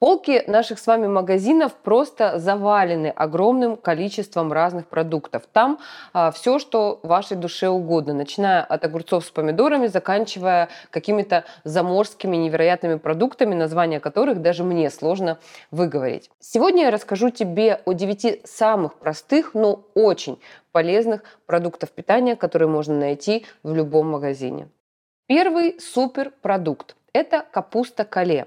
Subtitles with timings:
[0.00, 5.42] Полки наших с вами магазинов просто завалены огромным количеством разных продуктов.
[5.52, 5.78] Там
[6.14, 12.94] а, все, что вашей душе угодно, начиная от огурцов с помидорами, заканчивая какими-то заморскими невероятными
[12.94, 15.38] продуктами, названия которых даже мне сложно
[15.70, 16.30] выговорить.
[16.40, 20.40] Сегодня я расскажу тебе о 9 самых простых, но очень
[20.72, 24.70] полезных продуктов питания, которые можно найти в любом магазине.
[25.26, 28.46] Первый суперпродукт это капуста кале.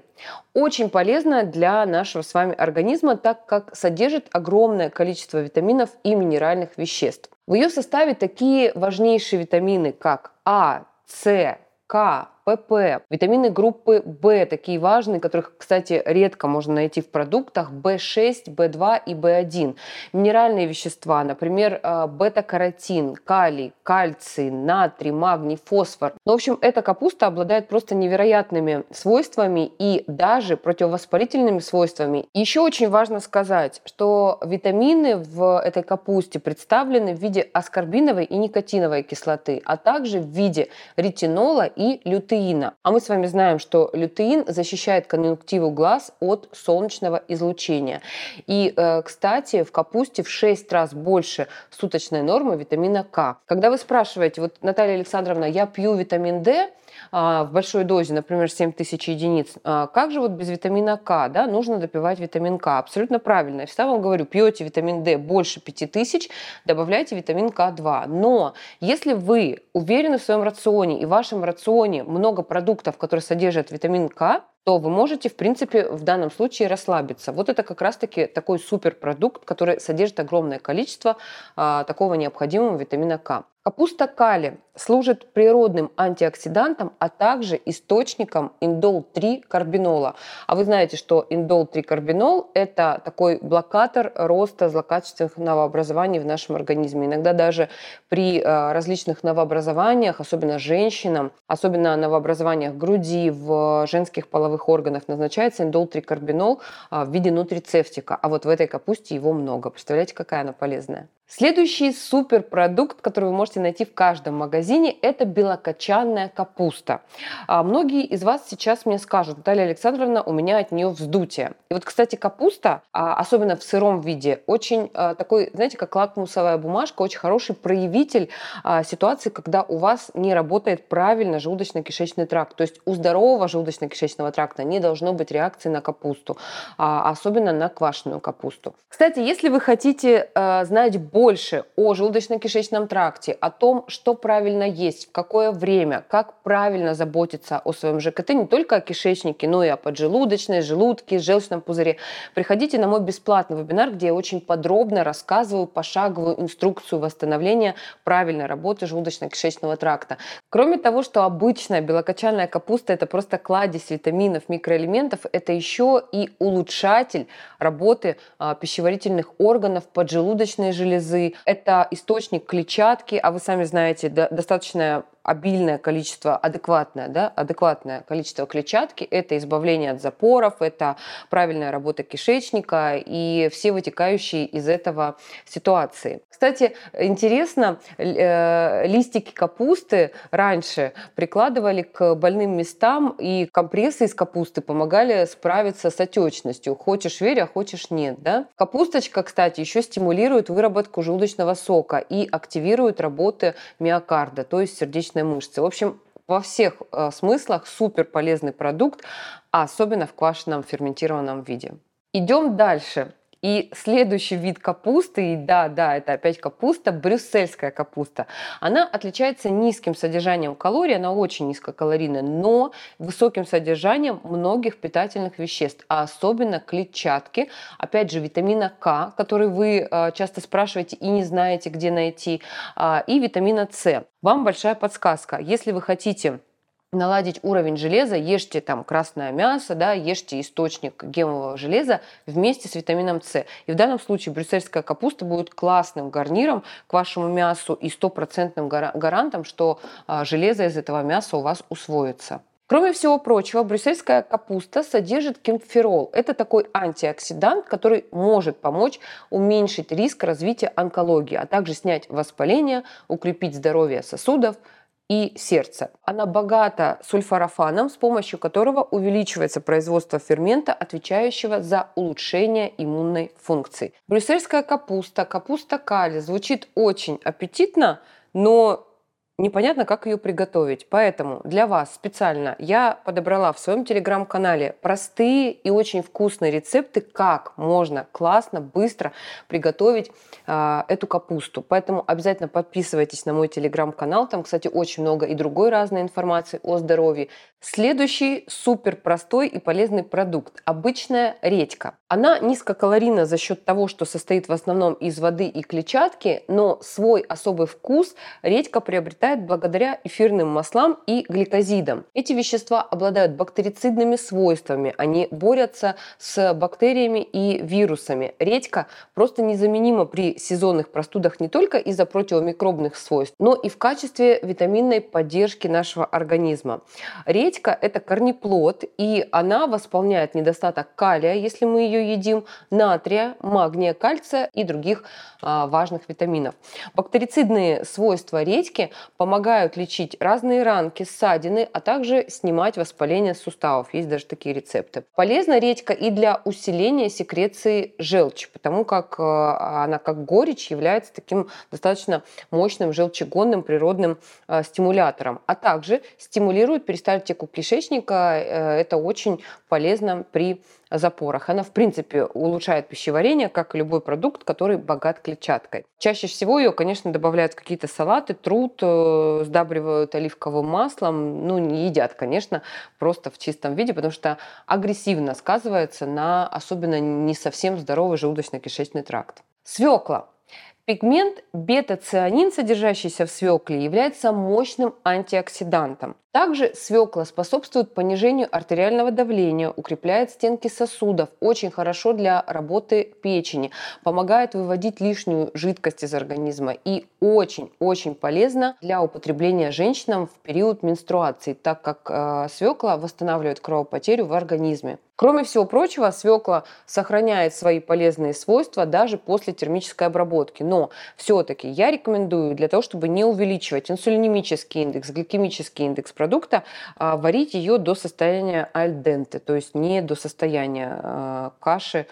[0.52, 6.76] Очень полезная для нашего с вами организма, так как содержит огромное количество витаминов и минеральных
[6.76, 7.30] веществ.
[7.46, 14.78] В ее составе такие важнейшие витамины, как А, С, К, ПП, витамины группы В, такие
[14.78, 19.76] важные, которых, кстати, редко можно найти в продуктах, В6, В2 и В1.
[20.12, 26.12] Минеральные вещества, например, э, бета-каротин, калий, кальций, натрий, магний, фосфор.
[26.26, 32.26] Ну, в общем, эта капуста обладает просто невероятными свойствами и даже противовоспалительными свойствами.
[32.34, 39.02] Еще очень важно сказать, что витамины в этой капусте представлены в виде аскорбиновой и никотиновой
[39.02, 42.74] кислоты, а также в виде ретинола и лютеина лютеина.
[42.82, 48.02] А мы с вами знаем, что лютеин защищает конъюнктиву глаз от солнечного излучения.
[48.46, 53.38] И, э, кстати, в капусте в 6 раз больше суточной нормы витамина К.
[53.46, 56.70] Когда вы спрашиваете, вот, Наталья Александровна, я пью витамин D,
[57.12, 61.28] а, в большой дозе, например, 7 тысяч единиц, а, как же вот без витамина К,
[61.28, 62.78] да, нужно допивать витамин К?
[62.78, 63.62] Абсолютно правильно.
[63.62, 66.28] Я всегда вам говорю, пьете витамин D больше 5 тысяч,
[66.64, 68.06] добавляйте витамин К2.
[68.06, 73.70] Но если вы уверены в своем рационе и в вашем рационе много продуктов, которые содержат
[73.70, 77.32] витамин К, то вы можете, в принципе, в данном случае расслабиться.
[77.32, 81.16] Вот это как раз-таки такой суперпродукт, который содержит огромное количество
[81.56, 83.44] а, такого необходимого витамина К.
[83.64, 90.16] Капуста кали служит природным антиоксидантом, а также источником индол-3 карбинола.
[90.46, 97.06] А вы знаете, что индол-3 карбинол– это такой блокатор роста злокачественных новообразований в нашем организме.
[97.06, 97.70] Иногда даже
[98.10, 106.02] при э, различных новообразованиях, особенно женщинам, особенно новообразованиях груди, в женских половых органах назначается индол-3
[106.02, 106.60] карбинол
[106.90, 108.14] э, в виде нутрицептика.
[108.14, 109.70] А вот в этой капусте его много.
[109.70, 111.08] Представляете, какая она полезная?
[111.26, 117.00] Следующий суперпродукт, который вы можете найти в каждом магазине, это белокочанная капуста.
[117.48, 121.54] А многие из вас сейчас мне скажут, Наталья Александровна, у меня от нее вздутие.
[121.70, 126.58] И вот, кстати, капуста, а, особенно в сыром виде, очень а, такой, знаете, как лакмусовая
[126.58, 128.28] бумажка, очень хороший проявитель
[128.62, 132.54] а, ситуации, когда у вас не работает правильно желудочно-кишечный тракт.
[132.54, 136.36] То есть у здорового желудочно-кишечного тракта не должно быть реакции на капусту,
[136.76, 138.74] особенно на квашеную капусту.
[138.88, 145.12] Кстати, если вы хотите знать больше о желудочно-кишечном тракте, о том, что правильно есть, в
[145.12, 149.76] какое время, как правильно заботиться о своем ЖКТ, не только о кишечнике, но и о
[149.76, 151.98] поджелудочной, желудке, желчном пузыре,
[152.34, 158.86] приходите на мой бесплатный вебинар, где я очень подробно рассказываю пошаговую инструкцию восстановления правильной работы
[158.86, 160.18] желудочно-кишечного тракта.
[160.50, 167.28] Кроме того, что обычная белокочанная капуста– это просто кладезь витаминов, микроэлементов, это еще и улучшатель
[167.60, 175.04] работы а, пищеварительных органов, поджелудочной железы, железы, это источник клетчатки, а вы сами знаете, достаточно
[175.24, 180.96] обильное количество, адекватное, да, адекватное количество клетчатки, это избавление от запоров, это
[181.30, 186.22] правильная работа кишечника и все вытекающие из этого ситуации.
[186.28, 195.24] Кстати, интересно, э, листики капусты раньше прикладывали к больным местам, и компрессы из капусты помогали
[195.24, 196.74] справиться с отечностью.
[196.74, 198.16] Хочешь верь, а хочешь нет.
[198.20, 198.46] Да?
[198.56, 205.22] Капусточка, кстати, еще стимулирует выработку желудочного сока и активирует работы миокарда, то есть сердечной мышечной
[205.22, 205.62] мышцы.
[205.62, 209.04] В общем, во всех э, смыслах супер полезный продукт,
[209.52, 211.74] а особенно в квашеном ферментированном виде.
[212.12, 213.14] Идем дальше.
[213.44, 218.26] И следующий вид капусты, и да, да, это опять капуста, брюссельская капуста.
[218.58, 226.04] Она отличается низким содержанием калорий, она очень низкокалорийная, но высоким содержанием многих питательных веществ, а
[226.04, 231.90] особенно клетчатки, опять же, витамина К, который вы э, часто спрашиваете и не знаете, где
[231.90, 232.40] найти,
[232.76, 234.06] э, и витамина С.
[234.22, 235.36] Вам большая подсказка.
[235.38, 236.40] Если вы хотите
[236.94, 243.20] наладить уровень железа, ешьте там красное мясо, да, ешьте источник гемового железа вместе с витамином
[243.22, 243.44] С.
[243.66, 249.44] И в данном случае брюссельская капуста будет классным гарниром к вашему мясу и стопроцентным гарантом,
[249.44, 252.40] что а, железо из этого мяса у вас усвоится.
[252.66, 256.08] Кроме всего прочего, брюссельская капуста содержит кемферол.
[256.14, 263.54] Это такой антиоксидант, который может помочь уменьшить риск развития онкологии, а также снять воспаление, укрепить
[263.54, 264.56] здоровье сосудов,
[265.08, 265.90] и сердца.
[266.02, 273.92] Она богата сульфорафаном, с помощью которого увеличивается производство фермента, отвечающего за улучшение иммунной функции.
[274.08, 278.00] Брюссельская капуста, капуста кали звучит очень аппетитно,
[278.32, 278.86] но
[279.38, 280.86] непонятно, как ее приготовить.
[280.88, 287.52] Поэтому для вас специально я подобрала в своем телеграм-канале простые и очень вкусные рецепты, как
[287.56, 289.12] можно классно, быстро
[289.48, 290.12] приготовить
[290.46, 291.62] э, эту капусту.
[291.62, 294.28] Поэтому обязательно подписывайтесь на мой телеграм-канал.
[294.28, 297.28] Там, кстати, очень много и другой разной информации о здоровье.
[297.60, 301.96] Следующий супер простой и полезный продукт– обычная редька.
[302.08, 307.22] Она низкокалорийна за счет того, что состоит в основном из воды и клетчатки, но свой
[307.22, 312.04] особый вкус редька приобретает благодаря эфирным маслам и гликозидам.
[312.14, 318.34] Эти вещества обладают бактерицидными свойствами, они борются с бактериями и вирусами.
[318.38, 324.38] Редька просто незаменима при сезонных простудах не только из-за противомикробных свойств, но и в качестве
[324.42, 326.82] витаминной поддержки нашего организма.
[327.26, 334.50] Редька– это корнеплод, и она восполняет недостаток калия, если мы ее едим, натрия, магния, кальция
[334.52, 335.04] и других
[335.40, 336.54] а, важных витаминов.
[336.94, 343.94] Бактерицидные свойства редьки помогают лечить разные ранки, ссадины, а также снимать воспаление суставов.
[343.94, 345.04] Есть даже такие рецепты.
[345.14, 351.48] Полезна редька и для усиления секреции желчи, потому как а, она как горечь является таким
[351.70, 358.14] достаточно мощным желчегонным природным а, стимулятором, а также стимулирует перистальтику кишечника.
[358.14, 360.62] Э, это очень полезно при
[360.98, 361.48] запорах.
[361.50, 365.86] Она, в принципе, улучшает пищеварение, как и любой продукт, который богат клетчаткой.
[365.98, 371.46] Чаще всего ее, конечно, добавляют в какие-то салаты, труд, э, сдабривают оливковым маслом.
[371.46, 372.62] Ну, не едят, конечно,
[372.98, 379.42] просто в чистом виде, потому что агрессивно сказывается на особенно не совсем здоровый желудочно-кишечный тракт.
[379.62, 380.28] Свекла.
[380.84, 386.16] Пигмент бета-цианин, содержащийся в свекле, является мощным антиоксидантом.
[386.34, 393.70] Также свекла способствует понижению артериального давления, укрепляет стенки сосудов, очень хорошо для работы печени,
[394.02, 401.52] помогает выводить лишнюю жидкость из организма и очень-очень полезно для употребления женщинам в период менструации,
[401.52, 404.98] так как э, свекла восстанавливает кровопотерю в организме.
[405.16, 410.64] Кроме всего прочего, свекла сохраняет свои полезные свойства даже после термической обработки.
[410.64, 416.62] Но все-таки я рекомендую для того, чтобы не увеличивать инсулинемический индекс, гликемический индекс продукта,
[416.96, 422.06] а, варить ее до состояния альденте, то есть не до состояния а, каши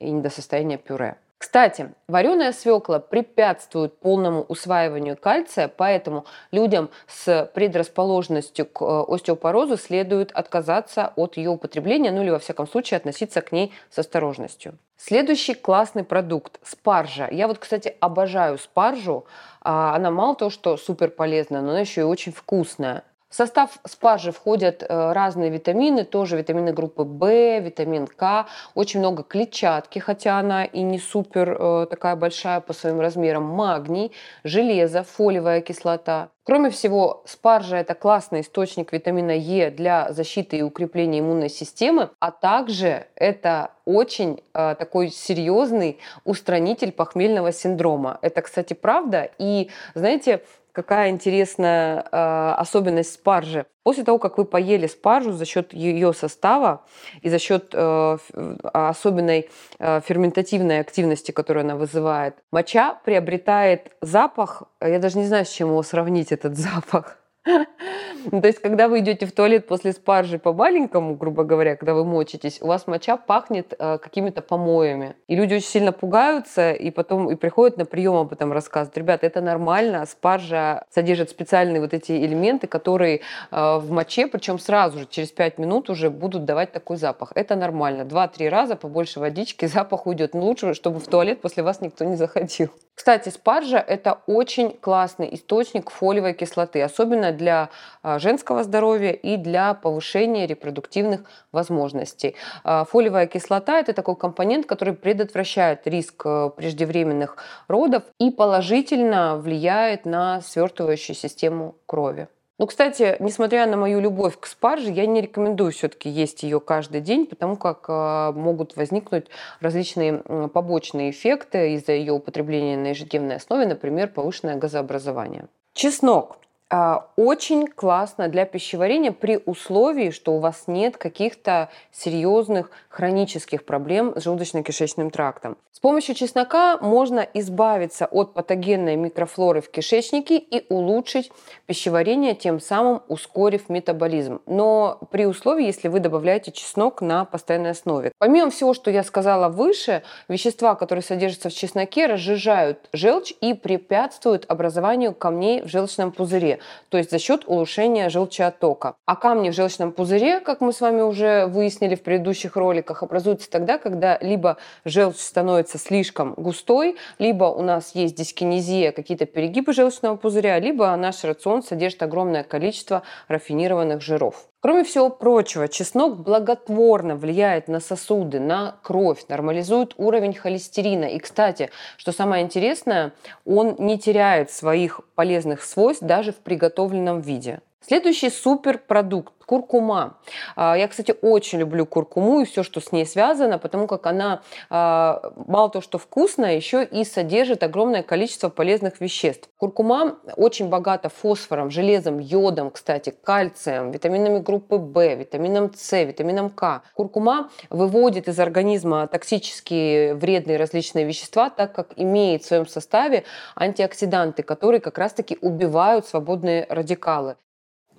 [0.00, 1.16] и не до состояния пюре.
[1.38, 10.30] Кстати, вареная свекла препятствует полному усваиванию кальция, поэтому людям с предрасположенностью к э, остеопорозу следует
[10.30, 14.78] отказаться от ее употребления, ну или во всяком случае относиться к ней с осторожностью.
[14.96, 17.28] Следующий классный продукт– спаржа.
[17.28, 19.26] Я вот, кстати, обожаю спаржу.
[19.62, 23.02] А, она мало того, что супер полезная, но она еще и очень вкусная.
[23.32, 28.44] В состав спаржи входят э, разные витамины, тоже витамины группы В, витамин К,
[28.74, 34.12] очень много клетчатки, хотя она и не супер э, такая большая по своим размерам, магний,
[34.44, 36.28] железо, фолиевая кислота.
[36.44, 42.32] Кроме всего, спаржа– это классный источник витамина Е для защиты и укрепления иммунной системы, а
[42.32, 48.18] также это очень э, такой серьезный устранитель похмельного синдрома.
[48.20, 49.30] Это, кстати, правда.
[49.38, 53.66] И, знаете, какая интересная э, особенность спаржи.
[53.82, 56.84] После того, как вы поели спаржу за счет ее состава
[57.20, 58.18] и за счет э,
[58.62, 59.48] особенной
[59.78, 65.68] э, ферментативной активности, которую она вызывает, моча приобретает запах, я даже не знаю, с чем
[65.68, 67.21] его сравнить, этот запах.
[67.44, 72.04] Ну, то есть, когда вы идете в туалет после спаржи по-маленькому, грубо говоря, когда вы
[72.04, 75.16] мочитесь, у вас моча пахнет э, какими-то помоями.
[75.26, 78.96] И люди очень сильно пугаются, и потом и приходят на прием об этом рассказывать.
[78.96, 85.00] Ребята, это нормально, спаржа содержит специальные вот эти элементы, которые э, в моче, причем сразу
[85.00, 87.32] же, через 5 минут уже будут давать такой запах.
[87.34, 88.04] Это нормально.
[88.04, 90.34] Два-три раза побольше водички, запах уйдет.
[90.34, 92.70] Но лучше, чтобы в туалет после вас никто не заходил.
[92.94, 97.70] Кстати, спаржа– это очень классный источник фолиевой кислоты, особенно для
[98.02, 101.22] а, женского здоровья и для повышения репродуктивных
[101.52, 102.36] возможностей.
[102.64, 107.36] А, фолиевая кислота– это такой компонент, который предотвращает риск э, преждевременных
[107.68, 112.28] родов и положительно влияет на свертывающую систему крови.
[112.58, 117.00] Ну, кстати, несмотря на мою любовь к спарже, я не рекомендую все-таки есть ее каждый
[117.00, 119.26] день, потому как э, могут возникнуть
[119.60, 120.18] различные
[120.52, 125.48] побочные эффекты из-за ее употребления на ежедневной основе, например, повышенное газообразование.
[125.72, 126.38] Чеснок.
[126.74, 134.14] А, очень классно для пищеварения при условии, что у вас нет каких-то серьезных хронических проблем
[134.16, 135.58] с желудочно-кишечным трактом.
[135.70, 141.30] С помощью чеснока можно избавиться от патогенной микрофлоры в кишечнике и улучшить
[141.66, 144.40] пищеварение, тем самым ускорив метаболизм.
[144.46, 148.12] Но при условии, если вы добавляете чеснок на постоянной основе.
[148.16, 154.46] Помимо всего, что я сказала выше, вещества, которые содержатся в чесноке, разжижают желчь и препятствуют
[154.48, 158.94] образованию камней в желчном пузыре то есть за счет улучшения желчеоттока.
[159.06, 163.50] А камни в желчном пузыре, как мы с вами уже выяснили в предыдущих роликах, образуются
[163.50, 170.16] тогда, когда либо желчь становится слишком густой, либо у нас есть дискинезия, какие-то перегибы желчного
[170.16, 174.46] пузыря, либо наш рацион содержит огромное количество рафинированных жиров.
[174.62, 181.06] Кроме всего прочего, чеснок благотворно влияет на сосуды, на кровь, нормализует уровень холестерина.
[181.06, 183.12] И, кстати, что самое интересное,
[183.44, 187.60] он не теряет своих полезных свойств даже в приготовленном виде.
[187.86, 190.18] Следующий суперпродукт Куркума.
[190.56, 194.40] А, я, кстати, очень люблю куркуму и все, что с ней связано, потому как она
[194.70, 199.50] а, мало того, что вкусная, еще и содержит огромное количество полезных веществ.
[199.58, 206.82] Куркума очень богата фосфором, железом, йодом, кстати, кальцием, витаминами группы В, витамином С, витамином К.
[206.94, 213.24] Куркума выводит из организма токсические вредные различные вещества, так как имеет в своем составе
[213.56, 217.36] антиоксиданты, которые как раз-таки убивают свободные радикалы.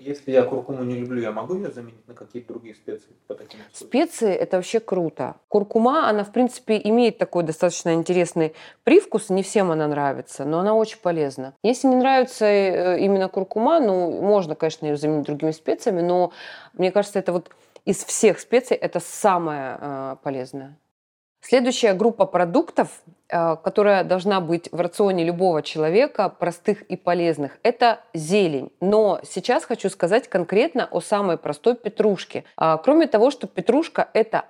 [0.05, 3.59] Если я куркуму не люблю, я могу ее заменить на какие-то другие специи по таким
[3.71, 5.35] Специи– это вообще круто.
[5.47, 9.29] Куркума, она, в принципе, имеет такой достаточно интересный привкус.
[9.29, 11.53] Не всем она нравится, но она очень полезна.
[11.63, 16.33] Если не нравится э, именно куркума, ну, можно, конечно, ее заменить другими специями, но
[16.73, 17.49] мне кажется, это вот
[17.85, 20.77] из всех специй это самое э, полезное.
[21.45, 22.87] Следующая группа продуктов,
[23.27, 28.71] э, которая должна быть в рационе любого человека, простых и полезных, это зелень.
[28.79, 32.45] Но сейчас хочу сказать конкретно о самой простой петрушке.
[32.55, 34.45] А, кроме того, что петрушка это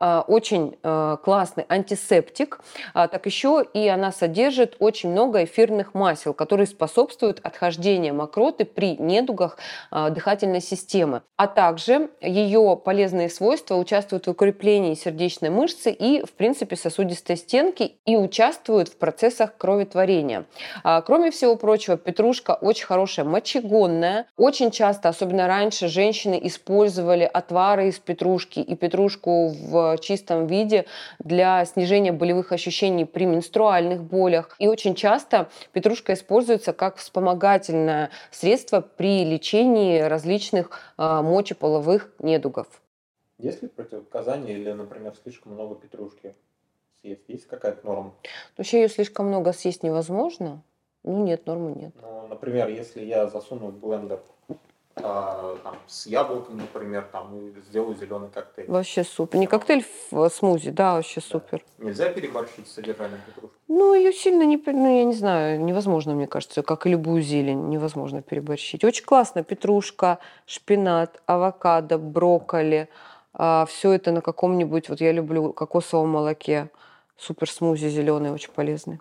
[0.00, 2.60] очень а, классный антисептик,
[2.94, 8.96] а, так еще и она содержит очень много эфирных масел, которые способствуют отхождению мокроты при
[8.96, 9.58] недугах
[9.90, 11.22] дыхательной системы.
[11.36, 17.96] А также ее полезные свойства участвуют в укреплении сердечной мышцы и, в принципе, сосудистой стенки
[18.04, 20.44] и участвуют в процессах кроветворения.
[20.82, 24.26] Кроме всего прочего, петрушка очень хорошая мочегонная.
[24.36, 30.86] Очень часто, особенно раньше, женщины использовали отвары из петрушки и петрушку в чистом виде
[31.18, 34.56] для снижения болевых ощущений при менструальных болях.
[34.58, 42.66] И очень часто петрушка используется как вспомогательное средство при лечении различных э, мочеполовых недугов.
[43.38, 46.34] Есть ли противопоказания или, например, слишком много петрушки
[47.00, 47.24] съесть?
[47.28, 48.14] Есть какая-то норма?
[48.56, 50.62] Вообще ее слишком много съесть невозможно.
[51.04, 51.94] Ну нет, нормы нет.
[52.02, 54.35] Ну, например, если я засуну в блендер а,
[55.02, 58.66] там, с яблоком, например, там, и сделаю зеленый коктейль.
[58.68, 59.38] Вообще супер.
[59.38, 61.26] Не коктейль в э, смузи, да, вообще да.
[61.26, 61.62] супер.
[61.78, 63.56] Нельзя переборщить с содержанием петрушки?
[63.68, 67.68] Ну, ее сильно не, ну, я не знаю, невозможно, мне кажется, как и любую зелень,
[67.68, 68.84] невозможно переборщить.
[68.84, 69.44] Очень классно.
[69.44, 72.88] Петрушка, шпинат, авокадо, брокколи.
[73.34, 76.70] А, все это на каком-нибудь, вот я люблю кокосовом молоке.
[77.18, 79.00] Супер смузи зеленый, очень полезный.